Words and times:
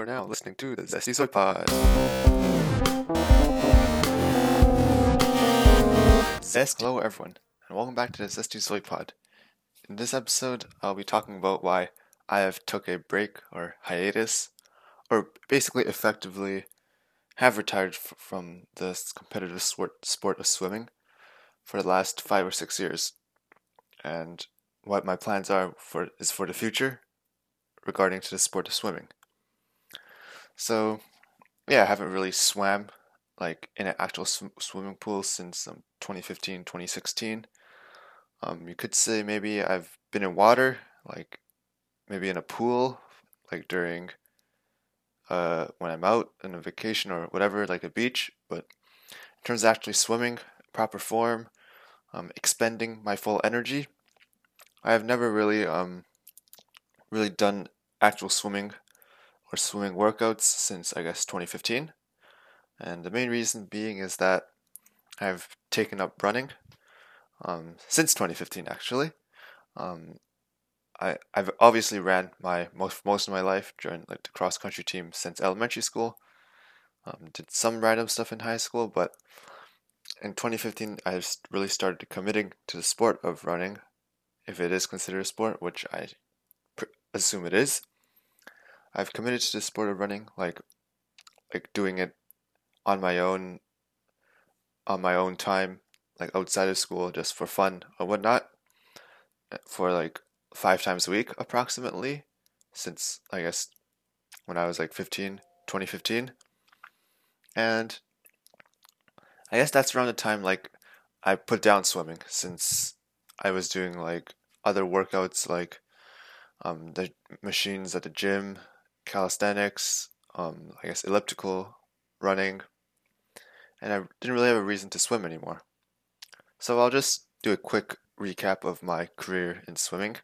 are 0.00 0.06
now 0.06 0.24
listening 0.24 0.54
to 0.54 0.74
the 0.74 0.82
Zesty 0.84 1.14
Soy 1.14 1.26
Pod. 1.26 1.68
Zest. 6.42 6.80
Hello, 6.80 7.00
everyone, 7.00 7.36
and 7.68 7.76
welcome 7.76 7.94
back 7.94 8.12
to 8.12 8.22
the 8.22 8.28
Zesty 8.28 8.62
Soy 8.62 8.80
Pod. 8.80 9.12
In 9.90 9.96
this 9.96 10.14
episode, 10.14 10.64
I'll 10.80 10.94
be 10.94 11.04
talking 11.04 11.36
about 11.36 11.62
why 11.62 11.90
I 12.30 12.40
have 12.40 12.64
took 12.64 12.88
a 12.88 12.98
break 12.98 13.40
or 13.52 13.74
hiatus, 13.82 14.48
or 15.10 15.28
basically 15.50 15.84
effectively 15.84 16.64
have 17.36 17.58
retired 17.58 17.92
f- 17.92 18.14
from 18.16 18.62
the 18.76 18.98
competitive 19.14 19.60
sport, 19.60 20.06
sport 20.06 20.40
of 20.40 20.46
swimming 20.46 20.88
for 21.62 21.82
the 21.82 21.88
last 21.88 22.22
five 22.22 22.46
or 22.46 22.52
six 22.52 22.80
years, 22.80 23.12
and 24.02 24.46
what 24.82 25.04
my 25.04 25.16
plans 25.16 25.50
are 25.50 25.74
for 25.76 26.08
is 26.18 26.30
for 26.30 26.46
the 26.46 26.54
future 26.54 27.02
regarding 27.86 28.22
to 28.22 28.30
the 28.30 28.38
sport 28.38 28.66
of 28.66 28.72
swimming. 28.72 29.08
So, 30.60 31.00
yeah, 31.70 31.84
I 31.84 31.86
haven't 31.86 32.12
really 32.12 32.32
swam 32.32 32.90
like 33.40 33.70
in 33.76 33.86
an 33.86 33.94
actual 33.98 34.26
sw- 34.26 34.52
swimming 34.58 34.96
pool 34.96 35.22
since 35.22 35.66
um, 35.66 35.84
2015, 36.02 36.64
2016. 36.64 37.46
Um, 38.42 38.68
you 38.68 38.74
could 38.74 38.94
say 38.94 39.22
maybe 39.22 39.62
I've 39.62 39.96
been 40.12 40.22
in 40.22 40.34
water, 40.34 40.76
like 41.06 41.38
maybe 42.10 42.28
in 42.28 42.36
a 42.36 42.42
pool, 42.42 43.00
like 43.50 43.68
during 43.68 44.10
uh, 45.30 45.68
when 45.78 45.90
I'm 45.90 46.04
out 46.04 46.28
on 46.44 46.54
a 46.54 46.60
vacation 46.60 47.10
or 47.10 47.28
whatever, 47.28 47.66
like 47.66 47.82
a 47.82 47.88
beach. 47.88 48.30
But 48.50 48.66
in 49.08 49.44
terms 49.44 49.64
of 49.64 49.70
actually 49.70 49.94
swimming, 49.94 50.40
proper 50.74 50.98
form, 50.98 51.48
um, 52.12 52.32
expending 52.36 53.00
my 53.02 53.16
full 53.16 53.40
energy, 53.42 53.86
I 54.84 54.92
have 54.92 55.06
never 55.06 55.32
really 55.32 55.66
um, 55.66 56.04
really 57.10 57.30
done 57.30 57.68
actual 58.02 58.28
swimming 58.28 58.74
or 59.52 59.56
swimming 59.56 59.94
workouts 59.94 60.42
since 60.42 60.92
I 60.94 61.02
guess 61.02 61.24
2015. 61.24 61.92
And 62.78 63.04
the 63.04 63.10
main 63.10 63.28
reason 63.28 63.66
being 63.66 63.98
is 63.98 64.16
that 64.16 64.44
I've 65.20 65.48
taken 65.70 66.00
up 66.00 66.22
running 66.22 66.50
um, 67.44 67.76
since 67.88 68.14
2015 68.14 68.66
actually. 68.68 69.12
Um, 69.76 70.18
I, 71.00 71.16
I've 71.34 71.50
obviously 71.60 71.98
ran 71.98 72.30
my 72.42 72.68
most 72.74 73.04
most 73.04 73.26
of 73.26 73.32
my 73.32 73.40
life 73.40 73.72
during 73.80 74.04
like 74.08 74.22
the 74.22 74.30
cross 74.30 74.58
country 74.58 74.84
team 74.84 75.10
since 75.12 75.40
elementary 75.40 75.82
school. 75.82 76.18
Um, 77.06 77.30
did 77.32 77.50
some 77.50 77.80
random 77.80 78.08
stuff 78.08 78.32
in 78.32 78.40
high 78.40 78.58
school, 78.58 78.86
but 78.86 79.12
in 80.22 80.34
2015 80.34 80.98
I 81.06 81.22
really 81.50 81.68
started 81.68 82.08
committing 82.10 82.52
to 82.66 82.76
the 82.76 82.82
sport 82.82 83.18
of 83.22 83.44
running, 83.44 83.78
if 84.46 84.60
it 84.60 84.70
is 84.70 84.86
considered 84.86 85.20
a 85.20 85.24
sport, 85.24 85.62
which 85.62 85.86
I 85.92 86.08
assume 87.14 87.46
it 87.46 87.54
is. 87.54 87.82
I've 88.94 89.12
committed 89.12 89.40
to 89.40 89.56
the 89.56 89.60
sport 89.60 89.88
of 89.88 89.98
running, 89.98 90.28
like 90.36 90.60
like 91.52 91.68
doing 91.72 91.98
it 91.98 92.14
on 92.86 93.00
my 93.00 93.18
own 93.18 93.60
on 94.86 95.00
my 95.00 95.14
own 95.14 95.36
time, 95.36 95.80
like 96.18 96.34
outside 96.34 96.68
of 96.68 96.78
school, 96.78 97.10
just 97.10 97.34
for 97.34 97.46
fun 97.46 97.82
or 97.98 98.06
whatnot, 98.06 98.48
eh, 99.52 99.58
for 99.66 99.92
like 99.92 100.20
five 100.54 100.82
times 100.82 101.06
a 101.06 101.10
week 101.10 101.30
approximately, 101.38 102.24
since 102.72 103.20
I 103.32 103.42
guess 103.42 103.68
when 104.46 104.56
I 104.56 104.66
was 104.66 104.78
like 104.78 104.92
15, 104.92 105.40
2015. 105.66 106.32
And 107.54 107.98
I 109.52 109.56
guess 109.56 109.70
that's 109.70 109.94
around 109.94 110.06
the 110.06 110.12
time 110.12 110.42
like 110.42 110.70
I 111.22 111.36
put 111.36 111.62
down 111.62 111.84
swimming 111.84 112.18
since 112.26 112.94
I 113.42 113.50
was 113.50 113.68
doing 113.68 113.98
like 113.98 114.34
other 114.64 114.82
workouts 114.82 115.48
like 115.48 115.80
um, 116.64 116.92
the 116.94 117.12
machines 117.42 117.94
at 117.94 118.02
the 118.02 118.10
gym, 118.10 118.58
calisthenics, 119.10 120.08
um, 120.34 120.72
I 120.82 120.86
guess 120.86 121.04
elliptical, 121.04 121.76
running, 122.20 122.60
and 123.82 123.92
I 123.92 124.02
didn't 124.20 124.34
really 124.34 124.48
have 124.48 124.56
a 124.56 124.62
reason 124.62 124.88
to 124.90 124.98
swim 124.98 125.24
anymore. 125.24 125.62
So 126.58 126.78
I'll 126.78 126.90
just 126.90 127.26
do 127.42 127.52
a 127.52 127.56
quick 127.56 127.96
recap 128.18 128.64
of 128.64 128.82
my 128.82 129.08
career 129.16 129.62
in 129.66 129.76
swimming. 129.76 130.16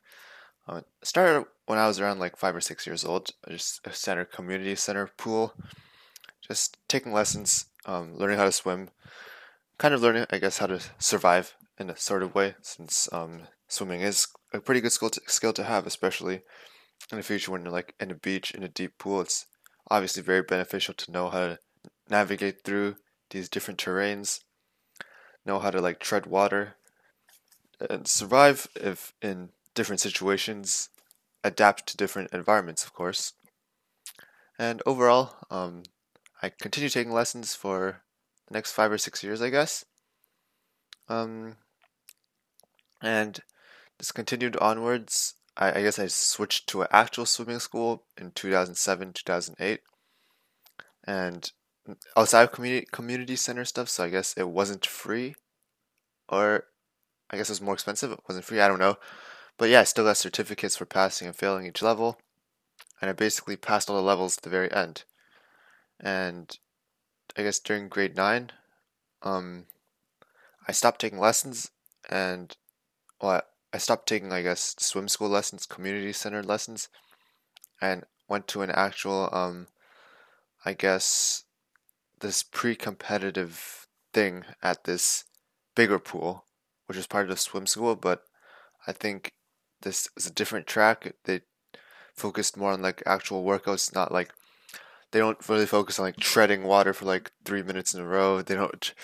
Uh, 0.68 0.82
started 1.02 1.46
when 1.66 1.78
I 1.78 1.86
was 1.86 1.98
around 1.98 2.18
like 2.18 2.36
five 2.36 2.54
or 2.54 2.60
six 2.60 2.86
years 2.86 3.04
old, 3.04 3.30
just 3.48 3.80
a 3.84 3.92
center 3.92 4.24
community 4.24 4.74
center 4.74 5.10
pool, 5.16 5.54
just 6.46 6.76
taking 6.88 7.12
lessons, 7.12 7.66
um, 7.86 8.16
learning 8.16 8.38
how 8.38 8.44
to 8.44 8.52
swim, 8.52 8.90
kind 9.78 9.94
of 9.94 10.02
learning, 10.02 10.26
I 10.30 10.38
guess, 10.38 10.58
how 10.58 10.66
to 10.66 10.80
survive 10.98 11.54
in 11.78 11.90
a 11.90 11.96
sort 11.96 12.22
of 12.22 12.34
way, 12.34 12.54
since 12.62 13.08
um, 13.12 13.42
swimming 13.68 14.00
is 14.00 14.28
a 14.52 14.60
pretty 14.60 14.80
good 14.80 14.92
skill 14.92 15.10
to, 15.10 15.20
skill 15.26 15.52
to 15.54 15.64
have, 15.64 15.86
especially 15.86 16.42
in 17.10 17.18
the 17.18 17.22
future 17.22 17.50
when 17.50 17.62
you're 17.62 17.72
like 17.72 17.94
in 18.00 18.10
a 18.10 18.14
beach 18.14 18.50
in 18.50 18.62
a 18.62 18.68
deep 18.68 18.98
pool. 18.98 19.20
It's 19.20 19.46
obviously 19.90 20.22
very 20.22 20.42
beneficial 20.42 20.94
to 20.94 21.12
know 21.12 21.30
how 21.30 21.46
to 21.46 21.58
navigate 22.08 22.62
through 22.64 22.96
these 23.30 23.48
different 23.48 23.80
terrains, 23.80 24.40
know 25.44 25.58
how 25.58 25.70
to 25.70 25.80
like 25.80 26.00
tread 26.00 26.26
water, 26.26 26.76
and 27.90 28.06
survive 28.06 28.68
if 28.74 29.12
in 29.22 29.50
different 29.74 30.00
situations, 30.00 30.88
adapt 31.44 31.86
to 31.86 31.96
different 31.96 32.32
environments, 32.32 32.84
of 32.84 32.92
course. 32.92 33.34
And 34.58 34.82
overall, 34.86 35.36
um, 35.50 35.82
I 36.42 36.48
continue 36.48 36.88
taking 36.88 37.12
lessons 37.12 37.54
for 37.54 38.02
the 38.48 38.54
next 38.54 38.72
five 38.72 38.90
or 38.90 38.98
six 38.98 39.22
years, 39.22 39.42
I 39.42 39.50
guess. 39.50 39.84
Um, 41.08 41.56
and 43.00 43.40
this 43.98 44.12
continued 44.12 44.56
onwards. 44.56 45.34
I, 45.56 45.78
I 45.78 45.82
guess 45.82 45.98
I 45.98 46.06
switched 46.06 46.68
to 46.68 46.82
an 46.82 46.88
actual 46.90 47.26
swimming 47.26 47.58
school 47.58 48.04
in 48.16 48.30
2007, 48.32 49.12
2008. 49.12 49.80
And 51.04 51.52
outside 52.16 52.42
of 52.42 52.52
community 52.52 52.86
community 52.90 53.36
center 53.36 53.64
stuff, 53.64 53.88
so 53.88 54.04
I 54.04 54.10
guess 54.10 54.34
it 54.34 54.48
wasn't 54.48 54.86
free, 54.86 55.34
or 56.28 56.64
I 57.30 57.36
guess 57.36 57.48
it 57.48 57.52
was 57.52 57.60
more 57.60 57.74
expensive. 57.74 58.12
It 58.12 58.20
wasn't 58.28 58.44
free. 58.44 58.60
I 58.60 58.68
don't 58.68 58.78
know, 58.78 58.96
but 59.56 59.68
yeah, 59.68 59.80
I 59.80 59.84
still 59.84 60.04
got 60.04 60.16
certificates 60.16 60.76
for 60.76 60.86
passing 60.86 61.28
and 61.28 61.36
failing 61.36 61.66
each 61.66 61.82
level, 61.82 62.20
and 63.00 63.08
I 63.08 63.12
basically 63.12 63.56
passed 63.56 63.88
all 63.88 63.96
the 63.96 64.02
levels 64.02 64.36
at 64.38 64.42
the 64.42 64.50
very 64.50 64.72
end. 64.72 65.04
And 66.00 66.56
I 67.36 67.42
guess 67.42 67.58
during 67.58 67.88
grade 67.88 68.16
nine, 68.16 68.50
um, 69.22 69.66
I 70.68 70.72
stopped 70.72 71.00
taking 71.00 71.18
lessons, 71.18 71.70
and 72.08 72.56
well, 73.20 73.42
I 73.76 73.78
stopped 73.78 74.08
taking, 74.08 74.32
I 74.32 74.40
guess, 74.40 74.74
swim 74.78 75.06
school 75.06 75.28
lessons, 75.28 75.66
community 75.66 76.14
center 76.14 76.42
lessons, 76.42 76.88
and 77.78 78.04
went 78.26 78.48
to 78.48 78.62
an 78.62 78.70
actual, 78.70 79.28
um, 79.32 79.66
I 80.64 80.72
guess, 80.72 81.44
this 82.20 82.42
pre-competitive 82.42 83.86
thing 84.14 84.44
at 84.62 84.84
this 84.84 85.24
bigger 85.74 85.98
pool, 85.98 86.46
which 86.86 86.96
is 86.96 87.06
part 87.06 87.24
of 87.24 87.28
the 87.28 87.36
swim 87.36 87.66
school. 87.66 87.96
But 87.96 88.22
I 88.86 88.92
think 88.92 89.34
this 89.82 90.08
is 90.16 90.26
a 90.26 90.32
different 90.32 90.66
track. 90.66 91.12
They 91.24 91.42
focused 92.14 92.56
more 92.56 92.72
on 92.72 92.80
like 92.80 93.02
actual 93.04 93.44
workouts, 93.44 93.94
not 93.94 94.10
like 94.10 94.32
they 95.10 95.18
don't 95.18 95.46
really 95.50 95.66
focus 95.66 95.98
on 95.98 96.06
like 96.06 96.16
treading 96.16 96.62
water 96.62 96.94
for 96.94 97.04
like 97.04 97.30
three 97.44 97.62
minutes 97.62 97.92
in 97.92 98.00
a 98.00 98.06
row. 98.06 98.40
They 98.40 98.54
don't 98.54 98.94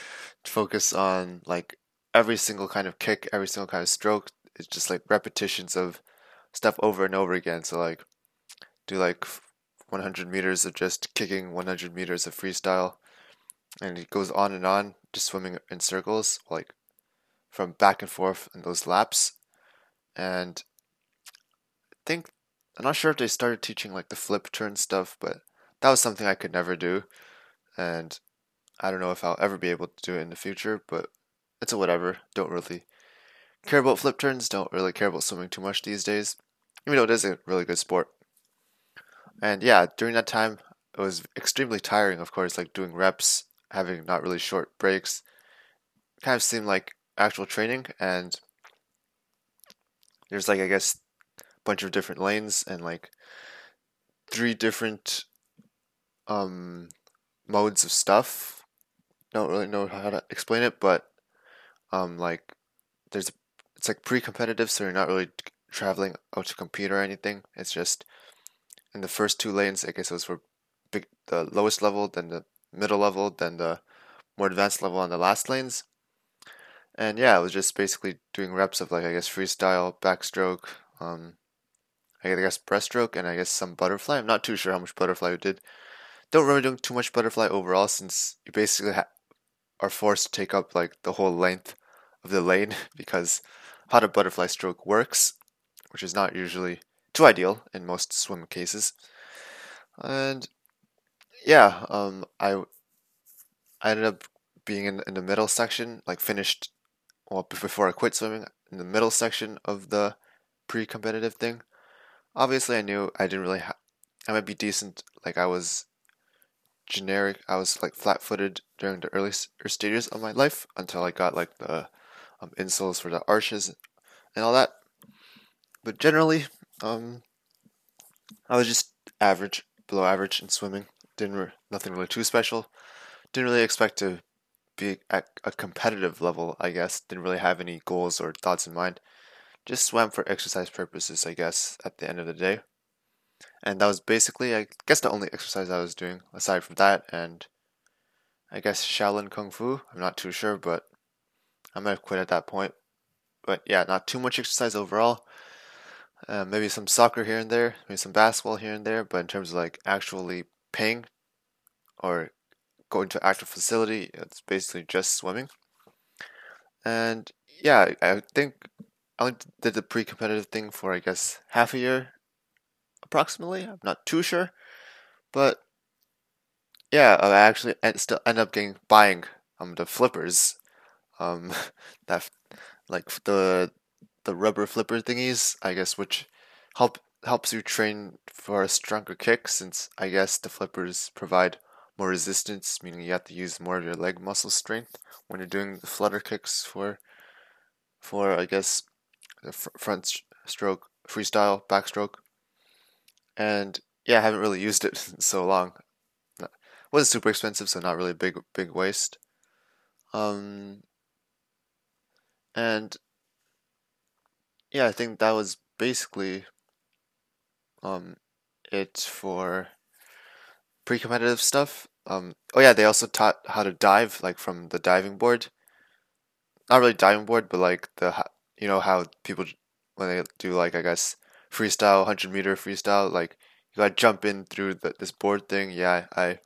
focus 0.44 0.94
on 0.94 1.43
like 1.44 1.77
every 2.15 2.38
single 2.38 2.69
kind 2.69 2.87
of 2.87 2.99
kick, 2.99 3.28
every 3.34 3.49
single 3.49 3.66
kind 3.66 3.82
of 3.82 3.91
stroke 3.91 4.31
it's 4.62 4.75
just 4.75 4.91
like 4.91 5.03
repetitions 5.09 5.77
of 5.77 6.00
stuff 6.53 6.78
over 6.83 7.05
and 7.05 7.15
over 7.15 7.33
again. 7.33 7.65
So 7.65 7.78
like 7.78 8.05
do 8.87 8.97
like 8.97 9.27
100 9.89 10.31
meters 10.31 10.65
of 10.65 10.75
just 10.75 11.12
kicking, 11.15 11.53
100 11.53 11.95
meters 11.95 12.27
of 12.27 12.34
freestyle, 12.34 12.95
and 13.81 13.99
it 13.99 14.11
goes 14.11 14.31
on 14.31 14.53
and 14.53 14.65
on, 14.65 14.95
just 15.12 15.27
swimming 15.27 15.59
in 15.71 15.81
circles, 15.81 16.39
like 16.49 16.75
from 17.50 17.73
back 17.73 18.03
and 18.03 18.11
forth 18.11 18.49
in 18.55 18.62
those 18.62 18.87
laps. 18.87 19.33
And 20.17 20.62
I 21.93 21.97
think 22.06 22.31
I'm 22.79 22.84
not 22.84 22.97
sure 22.97 23.11
if 23.11 23.19
they 23.19 23.27
started 23.27 23.61
teaching 23.61 23.93
like 23.93 24.09
the 24.09 24.17
flip 24.17 24.50
turn 24.53 24.77
stuff, 24.77 25.17
but 25.21 25.39
that 25.81 25.91
was 25.91 26.00
something 26.00 26.27
I 26.27 26.34
could 26.34 26.53
never 26.53 26.76
do, 26.76 27.05
and 27.76 28.19
I 28.81 28.91
don't 28.91 29.00
know 29.00 29.11
if 29.11 29.25
I'll 29.25 29.37
ever 29.41 29.59
be 29.59 29.70
able 29.70 29.88
to 29.88 30.03
do 30.03 30.17
it 30.17 30.23
in 30.23 30.31
the 30.31 30.37
future. 30.37 30.82
But 30.87 31.09
it's 31.61 31.73
a 31.73 31.79
whatever. 31.79 32.19
Don't 32.35 32.50
really 32.50 32.85
care 33.64 33.81
about 33.81 33.99
flip 33.99 34.19
turns, 34.19 34.49
don't 34.49 34.73
really 34.73 34.93
care 34.93 35.09
about 35.09 35.25
swimming 35.25 35.49
too 35.49 35.61
much 35.61 35.82
these 35.82 36.05
days, 36.05 36.37
even 36.87 36.97
though 36.97 37.05
it 37.05 37.11
is 37.11 37.25
a 37.25 37.38
really 37.47 37.64
good 37.64 37.79
sport. 37.79 38.09
And 39.41 39.62
yeah, 39.62 39.87
during 39.97 40.14
that 40.14 40.26
time, 40.26 40.59
it 40.97 41.00
was 41.00 41.23
extremely 41.37 41.81
tiring, 41.81 42.20
of 42.20 42.32
course, 42.32 42.59
like 42.59 42.73
doing 42.73 42.93
reps, 42.93 43.44
having 43.70 44.05
not 44.05 44.23
really 44.23 44.38
short 44.38 44.76
breaks. 44.79 45.23
Kind 46.23 46.37
of 46.37 46.43
seemed 46.43 46.67
like 46.67 46.93
actual 47.19 47.47
training, 47.47 47.87
and 47.99 48.35
there's 50.31 50.49
like, 50.49 50.61
I 50.61 50.69
guess, 50.69 50.99
a 51.41 51.44
bunch 51.64 51.82
of 51.82 51.91
different 51.91 52.20
lanes 52.20 52.64
and 52.67 52.85
like 52.85 53.11
three 54.31 54.55
different 54.55 55.25
um 56.29 56.88
modes 57.47 57.85
of 57.85 57.91
stuff. 57.91 58.64
Don't 59.32 59.50
really 59.50 59.67
know 59.67 59.87
how 59.87 60.11
to 60.11 60.23
explain 60.31 60.62
it, 60.62 60.79
but 60.79 61.11
um 61.91 62.19
like 62.19 62.55
there's 63.11 63.32
it's 63.82 63.88
like 63.88 64.02
pre-competitive, 64.02 64.70
so 64.70 64.84
you're 64.84 64.93
not 64.93 65.08
really 65.08 65.31
traveling 65.73 66.14
out 66.37 66.46
to 66.46 66.55
compete 66.55 66.93
or 66.93 67.00
anything. 67.02 67.43
It's 67.56 67.73
just 67.73 68.05
in 68.94 69.00
the 69.00 69.08
first 69.08 69.40
two 69.40 69.50
lanes. 69.50 69.84
I 69.84 69.90
guess 69.90 70.08
it 70.08 70.14
was 70.14 70.23
for 70.23 70.40
the 70.93 71.49
lowest 71.50 71.82
level, 71.82 72.06
then 72.06 72.29
the 72.29 72.44
middle 72.73 72.99
level, 72.99 73.29
then 73.31 73.56
the 73.56 73.81
more 74.38 74.46
advanced 74.46 74.82
level 74.82 74.99
on 74.99 75.11
the 75.11 75.19
last 75.19 75.49
lanes. 75.49 75.82
And 76.94 77.19
yeah, 77.19 77.34
I 77.34 77.40
was 77.40 77.50
just 77.50 77.76
basically 77.76 78.19
doing 78.32 78.52
reps 78.52 78.81
of 78.81 78.93
like 78.93 79.05
I 79.05 79.14
guess 79.14 79.29
freestyle, 79.29 80.00
backstroke, 80.00 80.67
um, 81.00 81.38
I 82.23 82.37
guess 82.37 82.58
breaststroke, 82.58 83.17
and 83.17 83.26
I 83.26 83.35
guess 83.35 83.50
some 83.50 83.75
butterfly. 83.75 84.19
I'm 84.19 84.26
not 84.26 84.44
too 84.44 84.55
sure 84.55 84.73
how 84.73 84.78
much 84.78 84.94
butterfly 84.94 85.32
we 85.32 85.38
did. 85.38 85.61
Don't 86.31 86.46
remember 86.46 86.69
doing 86.69 86.78
too 86.78 86.94
much 86.94 87.12
butterfly 87.12 87.49
overall 87.49 87.88
since 87.88 88.37
you 88.46 88.52
basically 88.52 88.93
ha- 88.93 89.08
are 89.81 89.90
forced 89.90 90.26
to 90.26 90.31
take 90.31 90.55
up 90.55 90.73
like 90.73 91.02
the 91.02 91.14
whole 91.14 91.35
length 91.35 91.75
of 92.23 92.31
the 92.31 92.43
lane 92.43 92.76
because 92.96 93.43
the 94.00 94.09
butterfly 94.09 94.47
stroke 94.47 94.87
works, 94.87 95.35
which 95.91 96.03
is 96.03 96.15
not 96.15 96.35
usually 96.35 96.81
too 97.12 97.27
ideal 97.27 97.62
in 97.75 97.87
most 97.87 98.12
swim 98.12 98.47
cases. 98.47 98.93
And 99.99 100.49
yeah, 101.44 101.87
um, 101.89 102.25
I 102.41 102.62
I 103.83 103.91
ended 103.91 104.06
up 104.06 104.25
being 104.65 104.85
in, 104.87 105.03
in 105.06 105.15
the 105.15 105.23
middle 105.23 105.49
section, 105.49 106.03
like 106.06 106.21
finished 106.21 106.71
well 107.31 107.47
before 107.49 107.89
I 107.89 107.93
quit 107.93 108.15
swimming 108.15 108.47
in 108.71 108.79
the 108.79 108.85
middle 108.85 109.11
section 109.11 109.59
of 109.65 109.91
the 109.91 110.17
pre-competitive 110.69 111.35
thing. 111.35 111.62
Obviously, 112.35 112.77
I 112.77 112.83
knew 112.83 113.11
I 113.19 113.25
didn't 113.25 113.43
really. 113.43 113.59
Ha- 113.59 113.77
I 114.29 114.33
might 114.33 114.47
be 114.47 114.55
decent. 114.55 115.03
Like 115.27 115.37
I 115.37 115.47
was 115.47 115.87
generic. 116.87 117.41
I 117.49 117.56
was 117.56 117.83
like 117.83 117.95
flat-footed 117.95 118.61
during 118.79 119.00
the 119.00 119.12
early 119.12 119.33
stages 119.33 120.09
of 120.09 120.23
my 120.23 120.33
life 120.33 120.67
until 120.77 121.03
I 121.03 121.11
got 121.11 121.35
like 121.35 121.59
the 121.59 121.88
um, 122.43 122.50
insoles 122.59 123.00
for 123.00 123.11
the 123.11 123.23
arches 123.27 123.75
and 124.35 124.44
all 124.44 124.53
that. 124.53 124.71
But 125.85 125.99
generally, 125.99 126.47
um, 126.83 127.23
I 128.49 128.56
was 128.56 128.67
just 128.67 128.93
average, 129.21 129.65
below 129.89 130.05
average 130.05 130.43
in 130.43 130.49
swimming. 130.49 130.87
Didn't 131.17 131.37
re- 131.37 131.53
nothing 131.71 131.93
really 131.93 132.06
too 132.06 132.25
special. 132.25 132.67
Didn't 133.33 133.50
really 133.50 133.62
expect 133.62 133.99
to 133.99 134.21
be 134.77 134.99
at 135.11 135.29
a 135.44 135.53
competitive 135.53 136.21
level. 136.21 136.56
I 136.61 136.71
guess 136.71 137.00
didn't 137.00 137.25
really 137.25 137.39
have 137.39 137.61
any 137.61 137.81
goals 137.85 138.21
or 138.21 138.33
thoughts 138.33 138.67
in 138.67 138.75
mind. 138.75 139.00
Just 139.65 139.87
swam 139.87 140.11
for 140.11 140.29
exercise 140.29 140.71
purposes. 140.71 141.27
I 141.27 141.35
guess 141.35 141.79
at 141.85 141.99
the 141.99 142.09
end 142.09 142.21
of 142.21 142.27
the 142.27 142.33
day, 142.33 142.61
and 143.62 143.81
that 143.81 143.87
was 143.87 144.00
basically, 144.00 144.55
I 144.55 144.67
guess, 144.87 145.00
the 145.00 145.11
only 145.11 145.29
exercise 145.33 145.71
I 145.71 145.81
was 145.81 145.95
doing 145.95 146.23
aside 146.33 146.65
from 146.65 146.77
that 146.77 147.05
and 147.12 147.47
I 148.50 148.61
guess 148.61 148.85
Shaolin 148.85 149.31
Kung 149.31 149.50
Fu. 149.50 149.81
I'm 149.93 150.00
not 150.00 150.17
too 150.19 150.31
sure, 150.31 150.59
but 150.59 150.85
I 151.75 151.81
might 151.81 151.91
have 151.91 152.03
quit 152.03 152.21
at 152.21 152.29
that 152.29 152.47
point. 152.47 152.75
But 153.45 153.63
yeah, 153.67 153.85
not 153.87 154.07
too 154.07 154.19
much 154.19 154.39
exercise 154.39 154.75
overall. 154.75 155.25
Uh, 156.29 156.45
maybe 156.45 156.69
some 156.69 156.87
soccer 156.87 157.25
here 157.25 157.39
and 157.39 157.51
there, 157.51 157.75
maybe 157.89 157.97
some 157.97 158.13
basketball 158.13 158.57
here 158.57 158.73
and 158.75 158.85
there, 158.85 159.03
but 159.05 159.19
in 159.19 159.27
terms 159.27 159.51
of 159.51 159.57
like 159.57 159.79
actually 159.85 160.45
paying 160.73 161.05
or 161.99 162.31
going 162.91 163.09
to 163.09 163.27
active 163.27 163.49
facility, 163.49 164.11
it's 164.15 164.41
basically 164.41 164.85
just 164.87 165.17
swimming. 165.17 165.49
And 166.85 167.31
yeah, 167.63 167.95
I 168.01 168.21
think 168.35 168.55
I 169.19 169.35
did 169.61 169.75
the 169.75 169.83
pre-competitive 169.83 170.47
thing 170.47 170.71
for 170.71 170.93
I 170.93 171.01
guess 171.01 171.41
half 171.51 171.75
a 171.75 171.79
year, 171.79 172.11
approximately. 173.03 173.65
I'm 173.65 173.81
not 173.83 174.07
too 174.07 174.23
sure, 174.23 174.51
but 175.33 175.59
yeah, 176.93 177.17
I 177.21 177.31
actually 177.35 177.75
still 177.97 178.21
end 178.25 178.39
up 178.39 178.53
getting 178.53 178.77
buying 178.89 179.25
um 179.59 179.75
the 179.75 179.87
flippers, 179.87 180.57
um 181.23 181.53
that 182.07 182.29
like 182.89 183.07
the 183.25 183.71
the 184.25 184.35
rubber 184.35 184.67
flipper 184.67 185.01
thingies, 185.01 185.57
I 185.63 185.75
guess, 185.75 185.99
which 185.99 186.27
help 186.77 186.99
helps 187.25 187.53
you 187.53 187.63
train 187.63 188.19
for 188.27 188.63
a 188.63 188.69
stronger 188.69 189.15
kick 189.15 189.49
since 189.49 189.89
I 189.99 190.09
guess 190.09 190.39
the 190.39 190.49
flippers 190.49 191.11
provide 191.15 191.59
more 191.99 192.09
resistance, 192.09 192.83
meaning 192.83 193.03
you 193.03 193.13
have 193.13 193.25
to 193.25 193.35
use 193.35 193.61
more 193.61 193.79
of 193.79 193.85
your 193.85 193.95
leg 193.95 194.21
muscle 194.21 194.51
strength 194.51 194.97
when 195.29 195.41
you're 195.41 195.47
doing 195.47 195.79
the 195.79 195.87
flutter 195.87 196.21
kicks 196.21 196.65
for 196.65 196.99
for 198.01 198.33
I 198.39 198.47
guess 198.47 198.83
the 199.43 199.53
fr- 199.53 199.71
front 199.79 200.13
stroke, 200.47 200.89
freestyle, 201.09 201.63
backstroke. 201.69 202.15
And 203.37 203.79
yeah, 204.07 204.19
I 204.19 204.23
haven't 204.23 204.41
really 204.41 204.61
used 204.61 204.85
it 204.85 205.09
in 205.15 205.21
so 205.21 205.47
long. 205.47 205.73
It 206.41 206.49
wasn't 206.93 207.09
super 207.09 207.31
expensive, 207.31 207.69
so 207.69 207.81
not 207.81 207.97
really 207.97 208.13
big 208.15 208.39
big 208.55 208.73
waste. 208.73 209.19
Um 210.13 210.83
and 212.54 212.96
yeah, 214.72 214.87
I 214.87 214.93
think 214.93 215.19
that 215.19 215.32
was 215.32 215.58
basically 215.78 216.44
um, 217.82 218.16
it 218.70 218.99
for 218.99 219.69
pre-competitive 220.84 221.40
stuff. 221.40 221.88
Um, 222.06 222.34
oh 222.54 222.60
yeah, 222.60 222.72
they 222.72 222.84
also 222.84 223.06
taught 223.06 223.37
how 223.46 223.62
to 223.62 223.72
dive, 223.72 224.20
like 224.22 224.38
from 224.38 224.69
the 224.69 224.78
diving 224.78 225.16
board. 225.19 225.49
Not 226.69 226.81
really 226.81 226.94
diving 226.94 227.25
board, 227.25 227.49
but 227.49 227.58
like 227.58 227.88
the 227.96 228.25
you 228.60 228.66
know 228.69 228.81
how 228.81 229.04
people 229.25 229.44
when 229.94 230.08
they 230.08 230.22
do 230.38 230.52
like 230.54 230.75
I 230.75 230.82
guess 230.82 231.16
freestyle, 231.50 232.04
hundred 232.04 232.32
meter 232.32 232.56
freestyle, 232.56 233.10
like 233.12 233.37
you 233.75 233.81
gotta 233.81 233.94
jump 233.94 234.25
in 234.25 234.44
through 234.44 234.75
the, 234.75 234.94
this 234.99 235.12
board 235.12 235.49
thing. 235.49 235.70
Yeah, 235.70 236.06
I 236.16 236.38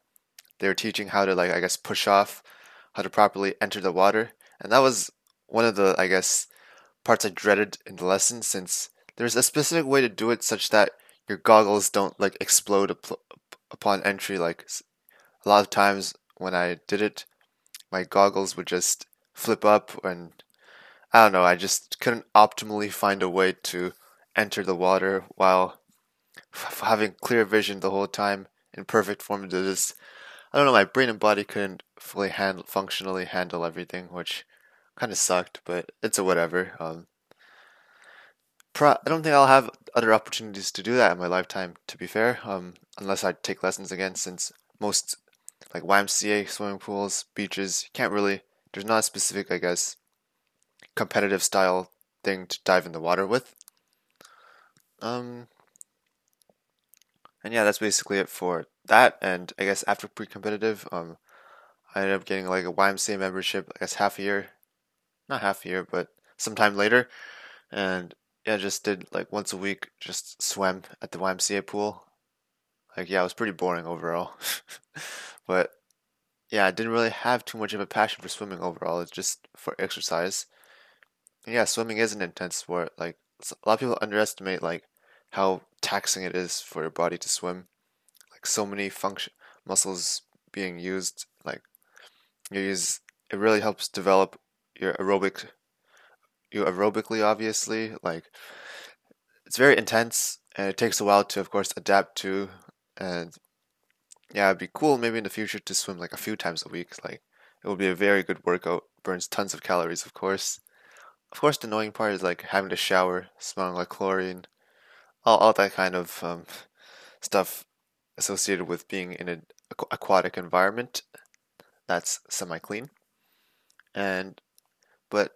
they 0.60 0.68
were 0.68 0.74
teaching 0.74 1.08
how 1.08 1.24
to 1.26 1.34
like 1.34 1.52
I 1.52 1.60
guess 1.60 1.76
push 1.76 2.06
off, 2.08 2.42
how 2.94 3.02
to 3.02 3.10
properly 3.10 3.54
enter 3.60 3.80
the 3.80 3.92
water, 3.92 4.32
and 4.60 4.72
that 4.72 4.80
was 4.80 5.10
one 5.46 5.64
of 5.64 5.76
the 5.76 5.94
I 5.98 6.06
guess 6.06 6.46
parts 7.04 7.24
I 7.24 7.30
dreaded 7.30 7.78
in 7.86 7.96
the 7.96 8.04
lesson 8.04 8.42
since 8.42 8.90
there's 9.16 9.36
a 9.36 9.42
specific 9.42 9.86
way 9.86 10.00
to 10.00 10.08
do 10.08 10.30
it 10.30 10.42
such 10.42 10.70
that 10.70 10.90
your 11.28 11.38
goggles 11.38 11.90
don't 11.90 12.18
like 12.20 12.36
explode 12.40 12.90
up- 12.90 13.20
upon 13.70 14.02
entry. 14.02 14.38
Like 14.38 14.66
a 15.44 15.48
lot 15.48 15.60
of 15.60 15.70
times 15.70 16.14
when 16.36 16.54
I 16.54 16.78
did 16.86 17.00
it, 17.00 17.24
my 17.90 18.04
goggles 18.04 18.56
would 18.56 18.66
just 18.66 19.06
flip 19.32 19.64
up, 19.64 20.04
and 20.04 20.32
I 21.12 21.24
don't 21.24 21.32
know. 21.32 21.44
I 21.44 21.56
just 21.56 21.98
couldn't 22.00 22.32
optimally 22.34 22.90
find 22.90 23.22
a 23.22 23.28
way 23.28 23.52
to 23.64 23.92
enter 24.34 24.62
the 24.62 24.74
water 24.74 25.24
while 25.34 25.80
f- 26.54 26.80
having 26.82 27.14
clear 27.20 27.44
vision 27.44 27.80
the 27.80 27.90
whole 27.90 28.06
time 28.06 28.48
in 28.74 28.84
perfect 28.84 29.22
form. 29.22 29.48
To 29.48 29.62
this, 29.62 29.94
I 30.52 30.58
don't 30.58 30.66
know. 30.66 30.72
My 30.72 30.84
brain 30.84 31.08
and 31.08 31.18
body 31.18 31.44
couldn't 31.44 31.82
fully 31.98 32.28
handle, 32.30 32.64
functionally 32.66 33.24
handle 33.24 33.64
everything, 33.64 34.06
which 34.06 34.44
kind 34.96 35.12
of 35.12 35.18
sucked, 35.18 35.60
but 35.64 35.92
it's 36.02 36.18
a 36.18 36.24
whatever. 36.24 36.72
Um, 36.80 37.06
pro- 38.72 38.92
I 38.92 39.08
don't 39.08 39.22
think 39.22 39.34
I'll 39.34 39.46
have 39.46 39.70
other 39.94 40.12
opportunities 40.12 40.70
to 40.72 40.82
do 40.82 40.96
that 40.96 41.12
in 41.12 41.18
my 41.18 41.26
lifetime. 41.26 41.74
To 41.86 41.98
be 41.98 42.06
fair, 42.06 42.40
um, 42.44 42.74
unless 42.98 43.22
I 43.22 43.32
take 43.32 43.62
lessons 43.62 43.92
again, 43.92 44.14
since 44.14 44.52
most 44.80 45.16
like 45.74 45.82
YMCA 45.82 46.48
swimming 46.48 46.78
pools, 46.78 47.26
beaches, 47.34 47.84
you 47.84 47.90
can't 47.92 48.12
really. 48.12 48.42
There's 48.72 48.86
not 48.86 48.98
a 48.98 49.02
specific, 49.02 49.50
I 49.50 49.58
guess, 49.58 49.96
competitive 50.94 51.42
style 51.42 51.90
thing 52.24 52.46
to 52.46 52.58
dive 52.64 52.84
in 52.86 52.92
the 52.92 53.00
water 53.00 53.26
with. 53.26 53.54
Um, 55.00 55.48
and 57.44 57.54
yeah, 57.54 57.64
that's 57.64 57.78
basically 57.78 58.18
it 58.18 58.28
for 58.28 58.66
that. 58.86 59.18
And 59.22 59.52
I 59.58 59.64
guess 59.64 59.84
after 59.86 60.08
pre-competitive, 60.08 60.88
um, 60.92 61.16
I 61.94 62.00
ended 62.02 62.16
up 62.16 62.24
getting 62.24 62.46
like 62.46 62.64
a 62.64 62.72
YMCA 62.72 63.18
membership. 63.18 63.70
I 63.74 63.80
guess 63.80 63.94
half 63.94 64.18
a 64.18 64.22
year 64.22 64.46
not 65.28 65.42
half 65.42 65.64
a 65.64 65.68
year, 65.68 65.86
but 65.88 66.08
sometime 66.36 66.76
later. 66.76 67.08
And 67.70 68.14
yeah, 68.46 68.56
just 68.56 68.84
did 68.84 69.06
like 69.12 69.32
once 69.32 69.52
a 69.52 69.56
week, 69.56 69.88
just 70.00 70.42
swam 70.42 70.82
at 71.02 71.12
the 71.12 71.18
YMCA 71.18 71.66
pool. 71.66 72.04
Like, 72.96 73.10
yeah, 73.10 73.20
it 73.20 73.24
was 73.24 73.34
pretty 73.34 73.52
boring 73.52 73.86
overall. 73.86 74.32
but 75.46 75.70
yeah, 76.50 76.66
I 76.66 76.70
didn't 76.70 76.92
really 76.92 77.10
have 77.10 77.44
too 77.44 77.58
much 77.58 77.74
of 77.74 77.80
a 77.80 77.86
passion 77.86 78.22
for 78.22 78.28
swimming 78.28 78.60
overall. 78.60 79.00
It's 79.00 79.10
just 79.10 79.48
for 79.56 79.74
exercise. 79.78 80.46
And 81.44 81.54
yeah, 81.54 81.64
swimming 81.64 81.98
is 81.98 82.14
an 82.14 82.22
intense 82.22 82.56
sport. 82.56 82.92
Like, 82.96 83.16
a 83.50 83.68
lot 83.68 83.74
of 83.74 83.80
people 83.80 83.98
underestimate 84.00 84.62
like 84.62 84.84
how 85.30 85.62
taxing 85.82 86.24
it 86.24 86.34
is 86.34 86.60
for 86.60 86.82
your 86.82 86.90
body 86.90 87.18
to 87.18 87.28
swim. 87.28 87.66
Like, 88.32 88.46
so 88.46 88.64
many 88.64 88.88
function 88.88 89.32
muscles 89.66 90.22
being 90.52 90.78
used. 90.78 91.26
Like, 91.44 91.62
you 92.50 92.60
use 92.60 93.00
it 93.30 93.38
really 93.38 93.60
helps 93.60 93.88
develop 93.88 94.38
your 94.80 94.94
aerobic 94.94 95.46
you 96.52 96.64
aerobically 96.64 97.24
obviously 97.24 97.92
like 98.02 98.24
it's 99.44 99.56
very 99.56 99.76
intense 99.76 100.38
and 100.56 100.68
it 100.68 100.76
takes 100.76 101.00
a 101.00 101.04
while 101.04 101.24
to 101.24 101.40
of 101.40 101.50
course 101.50 101.72
adapt 101.76 102.16
to 102.16 102.48
and 102.96 103.34
yeah 104.32 104.48
it'd 104.48 104.58
be 104.58 104.68
cool 104.72 104.98
maybe 104.98 105.18
in 105.18 105.24
the 105.24 105.30
future 105.30 105.58
to 105.58 105.74
swim 105.74 105.98
like 105.98 106.12
a 106.12 106.18
few 106.18 106.36
times 106.36 106.62
a 106.64 106.68
week 106.68 106.92
like 107.04 107.22
it 107.64 107.68
would 107.68 107.78
be 107.78 107.88
a 107.88 107.94
very 107.94 108.22
good 108.22 108.44
workout 108.44 108.84
burns 109.02 109.26
tons 109.26 109.54
of 109.54 109.62
calories 109.62 110.06
of 110.06 110.14
course. 110.14 110.60
Of 111.32 111.40
course 111.40 111.58
the 111.58 111.66
annoying 111.66 111.92
part 111.92 112.12
is 112.12 112.22
like 112.22 112.42
having 112.42 112.70
to 112.70 112.76
shower 112.76 113.28
smelling 113.38 113.74
like 113.74 113.88
chlorine 113.88 114.44
all, 115.24 115.38
all 115.38 115.52
that 115.52 115.74
kind 115.74 115.94
of 115.94 116.22
um, 116.22 116.44
stuff 117.20 117.64
associated 118.16 118.66
with 118.66 118.88
being 118.88 119.12
in 119.12 119.28
an 119.28 119.46
aquatic 119.90 120.38
environment 120.38 121.02
that's 121.88 122.20
semi-clean. 122.30 122.88
And 123.94 124.40
but 125.10 125.32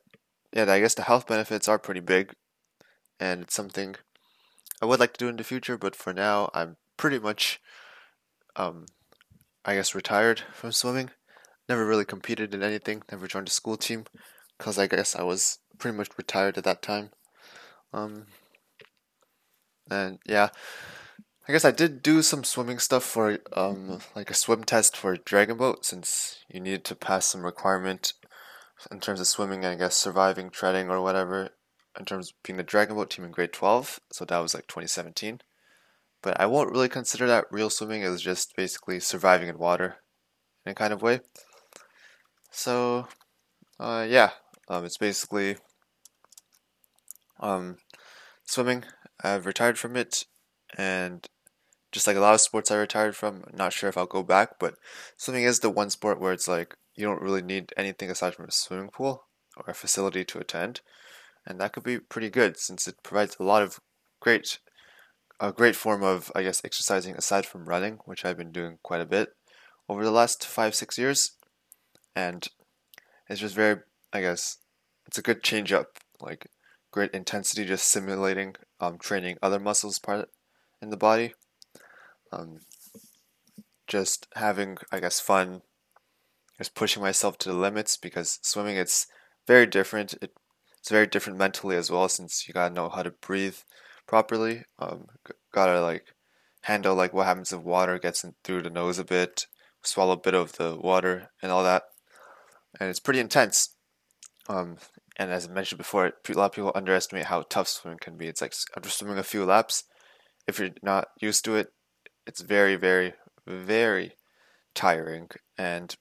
yeah, 0.52 0.70
I 0.70 0.80
guess 0.80 0.94
the 0.94 1.02
health 1.02 1.26
benefits 1.26 1.68
are 1.68 1.78
pretty 1.78 2.00
big, 2.00 2.32
and 3.18 3.42
it's 3.42 3.54
something 3.54 3.96
I 4.82 4.86
would 4.86 5.00
like 5.00 5.12
to 5.14 5.18
do 5.18 5.28
in 5.28 5.36
the 5.36 5.44
future. 5.44 5.78
But 5.78 5.94
for 5.94 6.12
now, 6.12 6.50
I'm 6.54 6.76
pretty 6.96 7.18
much 7.18 7.60
um, 8.56 8.86
I 9.64 9.74
guess, 9.74 9.94
retired 9.94 10.42
from 10.52 10.72
swimming. 10.72 11.10
Never 11.68 11.86
really 11.86 12.04
competed 12.04 12.54
in 12.54 12.62
anything, 12.62 13.02
never 13.10 13.26
joined 13.26 13.48
a 13.48 13.52
school 13.52 13.76
team, 13.76 14.04
because 14.58 14.78
I 14.78 14.86
guess 14.86 15.14
I 15.14 15.22
was 15.22 15.58
pretty 15.78 15.96
much 15.96 16.08
retired 16.16 16.58
at 16.58 16.64
that 16.64 16.82
time. 16.82 17.10
Um, 17.92 18.26
and 19.90 20.18
yeah, 20.26 20.48
I 21.46 21.52
guess 21.52 21.64
I 21.64 21.70
did 21.70 22.02
do 22.02 22.22
some 22.22 22.44
swimming 22.44 22.78
stuff 22.78 23.04
for 23.04 23.38
um 23.52 24.00
like 24.14 24.30
a 24.30 24.34
swim 24.34 24.64
test 24.64 24.96
for 24.96 25.16
Dragon 25.16 25.56
Boat 25.56 25.84
since 25.84 26.38
you 26.48 26.60
needed 26.60 26.84
to 26.84 26.94
pass 26.94 27.26
some 27.26 27.44
requirement 27.44 28.12
in 28.90 29.00
terms 29.00 29.20
of 29.20 29.26
swimming 29.26 29.64
I 29.64 29.75
guess 29.75 29.96
surviving, 29.96 30.50
treading 30.50 30.90
or 30.90 31.00
whatever 31.00 31.50
in 31.99 32.04
terms 32.04 32.30
of 32.30 32.42
being 32.42 32.56
the 32.56 32.62
Dragon 32.62 32.96
Boat 32.96 33.10
team 33.10 33.25
in 33.25 33.30
grade 33.30 33.52
12. 33.52 34.00
So 34.12 34.25
that 34.25 34.38
was 34.38 34.54
like 34.54 34.66
2017. 34.66 35.40
But 36.22 36.38
I 36.40 36.46
won't 36.46 36.70
really 36.70 36.88
consider 36.88 37.26
that 37.26 37.46
real 37.50 37.70
swimming. 37.70 38.02
It 38.02 38.08
was 38.08 38.22
just 38.22 38.54
basically 38.56 39.00
surviving 39.00 39.49
in 39.49 39.58
water 39.58 39.96
in 40.64 40.72
a 40.72 40.75
kind 40.75 40.92
of 40.92 41.02
way. 41.02 41.20
So 42.50 43.08
uh, 43.78 44.06
yeah, 44.08 44.30
um, 44.68 44.84
it's 44.84 44.99
basically 44.99 45.56
um, 47.40 47.78
swimming. 48.44 48.84
I've 49.22 49.46
retired 49.46 49.78
from 49.78 49.96
it 49.96 50.25
and 50.76 51.26
just 51.92 52.06
like 52.06 52.16
a 52.16 52.20
lot 52.20 52.34
of 52.34 52.40
sports 52.40 52.70
I 52.70 52.76
retired 52.76 53.16
from, 53.16 53.44
not 53.52 53.72
sure 53.72 53.88
if 53.88 53.96
I'll 53.96 54.06
go 54.06 54.22
back, 54.22 54.58
but 54.58 54.75
swimming 55.16 55.44
is 55.44 55.60
the 55.60 55.70
one 55.70 55.90
sport 55.90 56.20
where 56.20 56.32
it's 56.32 56.46
like 56.46 56.76
you 57.00 57.07
don't 57.07 57.23
really 57.23 57.42
need 57.42 57.73
anything 57.76 58.11
aside 58.11 58.35
from 58.35 58.47
a 58.47 58.52
swimming 58.52 58.90
pool 58.90 59.25
or 59.57 59.64
a 59.69 59.75
facility 59.75 60.25
to 60.26 60.38
attend, 60.38 60.80
and 61.47 61.61
that 61.61 61.73
could 61.73 61.83
be 61.83 61.99
pretty 61.99 62.30
good 62.30 62.57
since 62.57 62.87
it 62.87 63.02
provides 63.02 63.37
a 63.38 63.42
lot 63.42 63.62
of 63.62 63.80
great, 64.21 64.59
a 65.40 65.52
great 65.52 65.76
form 65.76 66.02
of 66.02 66.30
I 66.35 66.42
guess 66.42 66.62
exercising 66.64 67.14
aside 67.16 67.47
from 67.47 67.69
running, 67.69 67.99
which 68.04 68.25
I've 68.25 68.38
been 68.38 68.52
doing 68.52 68.78
quite 68.83 69.00
a 69.00 69.07
bit 69.07 69.30
over 69.88 70.04
the 70.04 70.11
last 70.11 70.47
five 70.47 70.75
six 70.75 70.99
years, 70.99 71.33
and 72.14 72.47
it's 73.28 73.40
just 73.40 73.54
very 73.54 73.80
I 74.12 74.21
guess 74.21 74.59
it's 75.07 75.19
a 75.19 75.23
good 75.23 75.42
change 75.42 75.73
up 75.73 75.99
like 76.21 76.47
great 76.90 77.11
intensity 77.12 77.64
just 77.64 77.88
simulating 77.88 78.54
um, 78.80 78.99
training 78.99 79.38
other 79.42 79.59
muscles 79.59 79.99
part 79.99 80.28
in 80.83 80.90
the 80.90 80.97
body. 80.97 81.35
Um, 82.33 82.61
just 83.87 84.28
having, 84.37 84.78
I 84.92 85.00
guess, 85.00 85.21
fun, 85.21 85.62
just 86.60 86.74
pushing 86.74 87.02
myself 87.02 87.38
to 87.38 87.48
the 87.48 87.54
limits 87.54 87.96
because 87.96 88.38
swimming 88.42 88.76
it's 88.76 89.06
very 89.46 89.66
different. 89.66 90.12
It, 90.20 90.32
it's 90.78 90.90
very 90.90 91.06
different 91.06 91.38
mentally 91.38 91.74
as 91.76 91.90
well 91.90 92.06
since 92.08 92.46
you 92.46 92.52
gotta 92.52 92.74
know 92.74 92.90
how 92.90 93.02
to 93.02 93.10
breathe 93.10 93.56
properly. 94.06 94.64
Um, 94.78 95.06
gotta 95.54 95.80
like 95.80 96.14
handle 96.62 96.94
like 96.94 97.14
what 97.14 97.26
happens 97.26 97.50
if 97.50 97.62
water 97.62 97.98
gets 97.98 98.24
in 98.24 98.34
through 98.44 98.62
the 98.62 98.70
nose 98.70 98.98
a 98.98 99.04
bit, 99.04 99.46
swallow 99.82 100.12
a 100.12 100.18
bit 100.18 100.34
of 100.34 100.52
the 100.52 100.76
water 100.76 101.30
and 101.40 101.50
all 101.50 101.64
that, 101.64 101.84
and 102.78 102.90
it's 102.90 103.00
pretty 103.00 103.20
intense. 103.20 103.74
Um, 104.46 104.76
and 105.16 105.30
as 105.30 105.48
I 105.48 105.50
mentioned 105.50 105.78
before, 105.78 106.06
a 106.06 106.32
lot 106.34 106.46
of 106.46 106.52
people 106.52 106.72
underestimate 106.74 107.26
how 107.26 107.42
tough 107.42 107.68
swimming 107.68 108.00
can 108.00 108.18
be. 108.18 108.26
It's 108.26 108.42
like 108.42 108.54
after 108.76 108.90
swimming 108.90 109.18
a 109.18 109.22
few 109.22 109.46
laps, 109.46 109.84
if 110.46 110.58
you're 110.58 110.70
not 110.82 111.08
used 111.20 111.44
to 111.46 111.56
it, 111.56 111.72
it's 112.26 112.42
very, 112.42 112.76
very, 112.76 113.14
very 113.46 114.16
tiring 114.74 115.28
and 115.56 115.96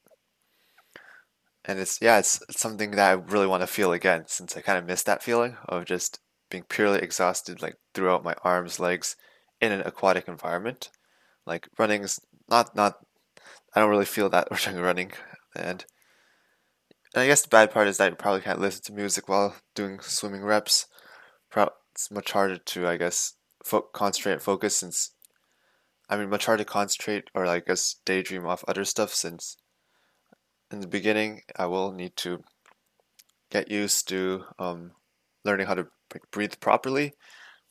and 1.70 1.80
it's 1.80 2.02
yeah, 2.02 2.18
it's, 2.18 2.42
it's 2.50 2.60
something 2.60 2.92
that 2.92 3.10
I 3.10 3.14
really 3.14 3.46
want 3.46 3.62
to 3.62 3.68
feel 3.68 3.94
again 3.94 4.24
since 4.26 4.58
I 4.58 4.62
kind 4.62 4.80
of 4.80 4.86
missed 4.86 5.06
that 5.06 5.22
feeling 5.22 5.56
of 5.68 5.86
just 5.86 6.20
being 6.50 6.64
purely 6.64 7.00
exhausted 7.00 7.62
like 7.62 7.76
throughout 7.94 8.24
my 8.24 8.34
arms, 8.44 8.80
legs 8.80 9.16
in 9.62 9.72
an 9.72 9.82
aquatic 9.82 10.28
environment. 10.28 10.90
Like 11.46 11.70
running 11.78 12.04
is 12.04 12.20
not 12.50 12.76
not 12.76 12.98
I 13.76 13.80
don't 13.80 13.90
really 13.92 14.06
feel 14.06 14.30
that 14.30 14.48
during 14.64 14.80
running 14.80 15.12
and 15.56 15.86
and 17.14 17.24
I 17.24 17.28
guess 17.28 17.44
the 17.44 17.50
bad 17.50 17.70
part 17.72 17.88
is 17.88 17.98
that 17.98 18.10
you 18.10 18.16
probably 18.16 18.42
can't 18.42 18.60
listen 18.60 18.82
to 18.86 18.94
music 18.94 19.30
while 19.30 19.56
doing 19.76 20.00
swimming 20.00 20.44
reps. 20.44 20.88
It's 21.56 22.10
much 22.10 22.32
harder 22.32 22.58
to, 22.58 22.88
I 22.88 22.96
guess, 22.98 23.34
fo- 23.64 23.90
concentrate 23.94 24.34
and 24.34 24.42
focus 24.42 24.78
since 24.78 25.12
I 26.10 26.18
mean, 26.18 26.30
much 26.30 26.46
harder 26.46 26.64
to 26.64 26.70
concentrate 26.70 27.30
or 27.36 27.46
like 27.46 27.68
guess 27.68 27.96
daydream 28.06 28.48
off 28.48 28.64
other 28.68 28.86
stuff 28.86 29.14
since 29.14 29.58
in 30.72 30.82
the 30.82 30.88
beginning 30.88 31.42
I 31.56 31.66
will 31.66 31.92
need 31.92 32.16
to 32.18 32.44
get 33.52 33.72
used 33.72 34.08
to 34.10 34.46
um, 34.58 34.92
learning 35.44 35.68
how 35.68 35.76
to 35.76 35.88
breathe 36.32 36.54
properly, 36.60 37.14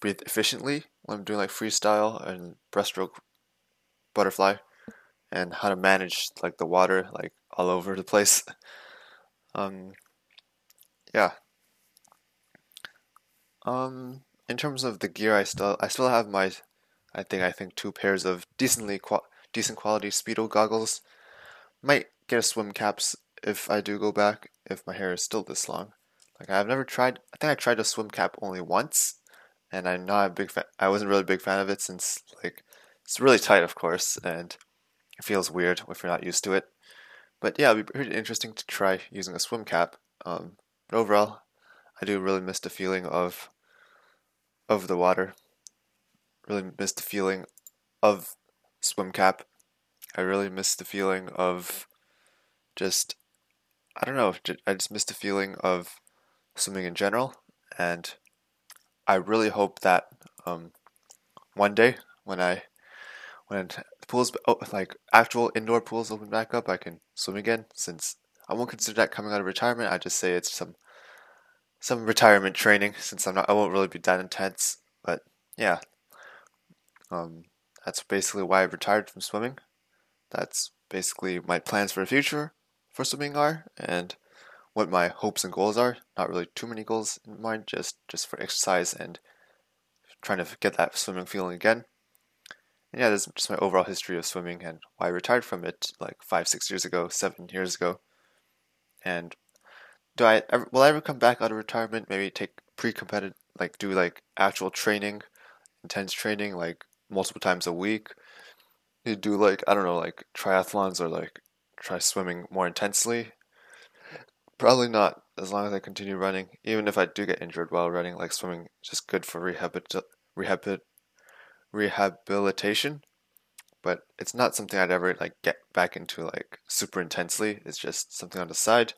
breathe 0.00 0.21
efficiently 0.26 0.85
when 1.02 1.19
I'm 1.19 1.25
doing 1.25 1.38
like 1.38 1.50
freestyle 1.50 2.25
and 2.26 2.57
breaststroke 2.73 3.19
butterfly, 4.14 4.57
and 5.31 5.55
how 5.55 5.69
to 5.69 5.76
manage 5.76 6.28
like 6.43 6.59
the 6.59 6.67
water 6.67 7.09
like 7.12 7.33
all 7.57 7.69
over 7.71 7.95
the 7.95 8.05
place. 8.05 8.45
um, 9.55 9.93
yeah. 11.14 11.33
Um, 13.67 14.23
in 14.49 14.57
terms 14.57 14.83
of 14.85 15.00
the 15.00 15.09
gear, 15.09 15.37
I 15.37 15.45
still 15.45 15.76
I 15.81 15.88
still 15.88 16.09
have 16.09 16.28
my 16.28 16.52
I 17.14 17.23
think 17.23 17.43
I 17.43 17.52
think 17.52 17.75
two 17.75 17.93
pairs 17.93 18.25
of 18.25 18.47
decently 18.57 19.00
decent 19.52 19.78
quality 19.78 20.09
speedo 20.09 20.49
goggles. 20.49 21.00
Might 21.83 22.07
get 22.29 22.39
a 22.39 22.43
swim 22.43 22.73
caps 22.73 23.17
if 23.43 23.71
I 23.71 23.81
do 23.81 23.99
go 23.99 24.13
back 24.13 24.51
if 24.67 24.87
my 24.87 24.95
hair 24.95 25.13
is 25.13 25.23
still 25.23 25.43
this 25.43 25.69
long. 25.69 25.93
Like 26.39 26.51
I've 26.51 26.69
never 26.69 26.85
tried. 26.85 27.19
I 27.35 27.37
think 27.39 27.51
I 27.51 27.55
tried 27.55 27.81
a 27.81 27.85
swim 27.85 28.11
cap 28.11 28.37
only 28.41 28.61
once, 28.61 29.17
and 29.73 29.89
I'm 29.89 30.05
not 30.05 30.27
a 30.27 30.35
big 30.35 30.51
fan. 30.51 30.65
I 30.79 30.89
wasn't 30.89 31.09
really 31.09 31.23
a 31.23 31.33
big 31.33 31.43
fan 31.43 31.59
of 31.59 31.69
it 31.69 31.81
since 31.81 32.23
like 32.43 32.63
it's 33.05 33.21
really 33.21 33.39
tight, 33.39 33.63
of 33.63 33.75
course, 33.75 34.17
and 34.23 34.57
it 35.19 35.25
feels 35.25 35.51
weird 35.51 35.83
if 35.89 36.03
you're 36.03 36.13
not 36.13 36.25
used 36.25 36.45
to 36.45 36.53
it. 36.53 36.67
But 37.41 37.59
yeah, 37.59 37.71
it'd 37.73 37.87
be 37.87 37.93
pretty 37.93 38.15
interesting 38.15 38.53
to 38.53 38.67
try 38.67 39.01
using 39.11 39.35
a 39.35 39.41
swim 39.41 39.65
cap. 39.65 39.97
Um, 40.25 40.53
but 40.89 40.99
overall, 40.99 41.41
I 42.01 42.05
do 42.05 42.21
really 42.21 42.41
miss 42.41 42.61
the 42.61 42.71
feeling 42.71 43.07
of 43.07 43.51
of 44.69 44.87
the 44.87 44.97
water 44.97 45.35
really 46.49 46.71
miss 46.79 46.93
the 46.93 47.03
feeling 47.03 47.45
of 48.03 48.35
swim 48.81 49.13
cap. 49.13 49.43
I 50.17 50.23
really 50.23 50.49
miss 50.49 50.75
the 50.75 50.85
feeling 50.85 51.29
of 51.35 51.87
just 52.79 53.17
I 53.97 54.07
don't 54.07 54.17
know. 54.17 54.35
I 54.67 54.75
just 54.75 54.93
missed 54.93 55.09
the 55.09 55.15
feeling 55.15 55.57
of 55.57 55.97
swimming 56.55 56.85
in 56.85 56.95
general, 56.95 57.35
and 57.77 58.15
I 59.09 59.17
really 59.17 59.49
hope 59.49 59.81
that 59.81 60.05
um, 60.47 60.71
one 61.55 61.75
day 61.75 61.97
when 62.25 62.41
I 62.41 62.63
when 63.49 63.69
pools 64.07 64.31
oh, 64.47 64.59
like 64.73 64.95
actual 65.13 65.51
indoor 65.57 65.81
pools 65.81 66.13
open 66.13 66.31
back 66.31 66.55
up, 66.55 66.69
I 66.69 66.77
can 66.77 67.01
swim 67.15 67.37
again. 67.37 67.65
Since 67.75 68.17
I 68.49 68.55
won't 68.55 68.71
consider 68.71 68.95
that 68.97 69.11
coming 69.11 69.33
out 69.33 69.41
of 69.41 69.47
retirement, 69.47 69.93
I 69.93 69.99
just 69.99 70.17
say 70.17 70.35
it's 70.35 70.53
some 70.53 70.77
some 71.81 72.07
retirement 72.07 72.55
training. 72.55 72.95
Since 73.01 73.27
I'm 73.27 73.35
not, 73.35 73.51
I 73.51 73.53
won't 73.53 73.73
really 73.73 73.89
be 73.89 73.99
that 73.99 74.21
intense. 74.21 74.79
But 75.05 75.23
yeah, 75.57 75.81
um, 77.11 77.43
that's 77.85 78.05
basically 78.05 78.45
why 78.45 78.61
I 78.61 78.65
retired 78.65 79.11
from 79.11 79.23
swimming. 79.23 79.59
That's 80.31 80.71
basically 80.89 81.41
my 81.41 81.59
plans 81.59 81.91
for 81.91 82.01
the 82.01 82.07
future 82.07 82.53
for 82.99 83.05
swimming 83.05 83.37
are, 83.37 83.64
and 83.76 84.17
what 84.73 84.90
my 84.90 85.07
hopes 85.07 85.45
and 85.45 85.52
goals 85.52 85.78
are. 85.78 85.99
Not 86.17 86.28
really 86.28 86.49
too 86.57 86.67
many 86.67 86.83
goals 86.83 87.21
in 87.25 87.40
mind, 87.40 87.69
just 87.69 87.97
just 88.09 88.26
for 88.26 88.43
exercise 88.43 88.93
and 88.93 89.21
trying 90.21 90.38
to 90.38 90.57
get 90.59 90.76
that 90.78 90.99
swimming 90.99 91.26
feeling 91.26 91.55
again. 91.55 91.85
And 92.93 93.00
yeah, 93.00 93.11
that's 93.11 93.26
just 93.37 93.50
my 93.50 93.57
overall 93.59 93.85
history 93.85 94.19
of 94.19 94.26
swimming 94.26 94.64
and 94.64 94.81
why 94.97 95.07
I 95.07 95.11
retired 95.11 95.45
from 95.45 95.64
it 95.64 95.93
like 96.00 96.17
five, 96.25 96.49
six 96.49 96.71
years 96.71 96.85
ago, 96.85 97.07
seven 97.07 97.49
years 97.52 97.76
ago. 97.76 98.00
And 99.05 99.37
do 100.17 100.25
I 100.25 100.43
ever, 100.50 100.69
will 100.73 100.83
I 100.83 100.88
ever 100.88 101.00
come 101.00 101.21
back 101.21 101.40
out 101.40 101.52
of 101.52 101.57
retirement? 101.57 102.11
Maybe 102.11 102.33
take 102.33 102.59
pre-competitive, 102.75 103.37
like 103.61 103.78
do 103.78 103.93
like 103.93 104.23
actual 104.37 104.73
training, 104.73 105.23
intense 105.85 106.12
training, 106.12 106.57
like 106.57 106.83
multiple 107.09 107.38
times 107.38 107.69
a 107.69 107.73
week. 107.73 108.09
You 109.05 109.14
do 109.14 109.37
like 109.37 109.62
I 109.69 109.75
don't 109.75 109.85
know, 109.85 109.99
like 109.99 110.25
triathlons 110.37 111.00
or 111.00 111.09
like 111.09 111.38
try 111.81 111.99
swimming 111.99 112.47
more 112.51 112.67
intensely. 112.67 113.33
Probably 114.59 114.89
not 114.89 115.23
as 115.39 115.53
long 115.53 115.67
as 115.67 115.73
I 115.73 115.79
continue 115.79 116.17
running. 116.17 116.49
Even 116.65 116.89
if 116.89 116.99
I 116.99 117.07
do 117.07 117.27
get 117.27 117.43
injured 117.43 117.71
while 117.71 117.91
running, 117.91 118.17
like 118.17 118.33
swimming 118.33 118.67
just 118.83 119.07
good 119.07 119.25
for 119.25 119.41
rehab 119.41 119.81
rehab 120.35 120.81
rehabilitation. 121.73 123.03
But 123.83 124.01
it's 124.19 124.35
not 124.35 124.57
something 124.57 124.79
I'd 124.79 124.91
ever 124.91 125.17
like 125.21 125.35
get 125.43 125.57
back 125.73 125.97
into 125.97 126.25
like 126.25 126.59
super 126.69 127.01
intensely. 127.01 127.61
It's 127.65 127.79
just 127.79 128.17
something 128.17 128.41
on 128.41 128.49
the 128.49 128.55
side. 128.55 128.95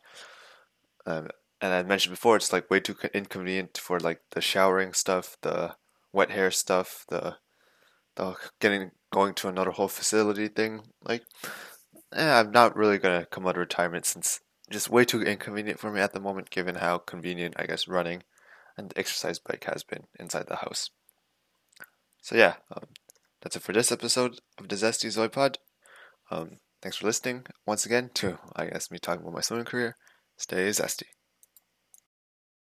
Um, 1.07 1.29
and 1.61 1.75
I 1.75 1.83
mentioned 1.83 2.15
before, 2.15 2.37
it's 2.37 2.53
like 2.53 2.71
way 2.71 2.81
too 2.81 2.97
inconvenient 3.13 3.77
for 3.77 4.01
like 4.01 4.21
the 4.31 4.41
showering 4.41 4.95
stuff, 4.95 5.37
the 5.43 5.77
wet 6.13 6.31
hair 6.31 6.51
stuff, 6.51 7.05
the 7.11 7.37
the 8.17 8.35
getting 8.61 8.93
going 9.13 9.35
to 9.35 9.49
another 9.49 9.71
whole 9.73 9.89
facility 9.89 10.49
thing. 10.49 10.83
Like, 11.05 11.23
eh, 12.15 12.41
I'm 12.41 12.51
not 12.51 12.77
really 12.77 12.99
gonna 12.99 13.27
come 13.27 13.47
out 13.47 13.57
of 13.57 13.61
retirement 13.61 14.07
since 14.07 14.41
just 14.71 14.91
way 14.91 15.05
too 15.05 15.23
inconvenient 15.23 15.79
for 15.79 15.91
me 15.91 16.01
at 16.01 16.13
the 16.13 16.21
moment, 16.21 16.51
given 16.51 16.77
how 16.77 16.99
convenient 16.99 17.55
I 17.59 17.67
guess 17.67 17.89
running 17.89 18.23
and 18.77 18.93
exercise 18.97 19.39
bike 19.39 19.65
has 19.65 19.83
been 19.83 20.05
inside 20.19 20.47
the 20.47 20.57
house. 20.57 20.91
So 22.23 22.37
yeah, 22.37 22.57
um, 22.75 22.89
that's 23.41 23.57
it 23.57 23.63
for 23.63 23.73
this 23.73 23.91
episode 23.91 24.41
of 24.59 24.69
the 24.69 24.77
Zesty 24.77 25.09
Zoipod. 25.09 25.57
Um, 26.31 26.59
Thanks 26.83 26.97
for 26.97 27.07
listening 27.07 27.45
once 27.67 27.85
again 27.85 28.11
to, 28.15 28.39
I 28.57 28.65
guess, 28.65 28.91
me 28.91 28.99
talking 28.99 29.21
about 29.21 29.35
my 29.35 29.43
swimming 29.43 29.67
career. 29.67 29.97
Stay 30.39 30.67
zesty. 30.71 31.05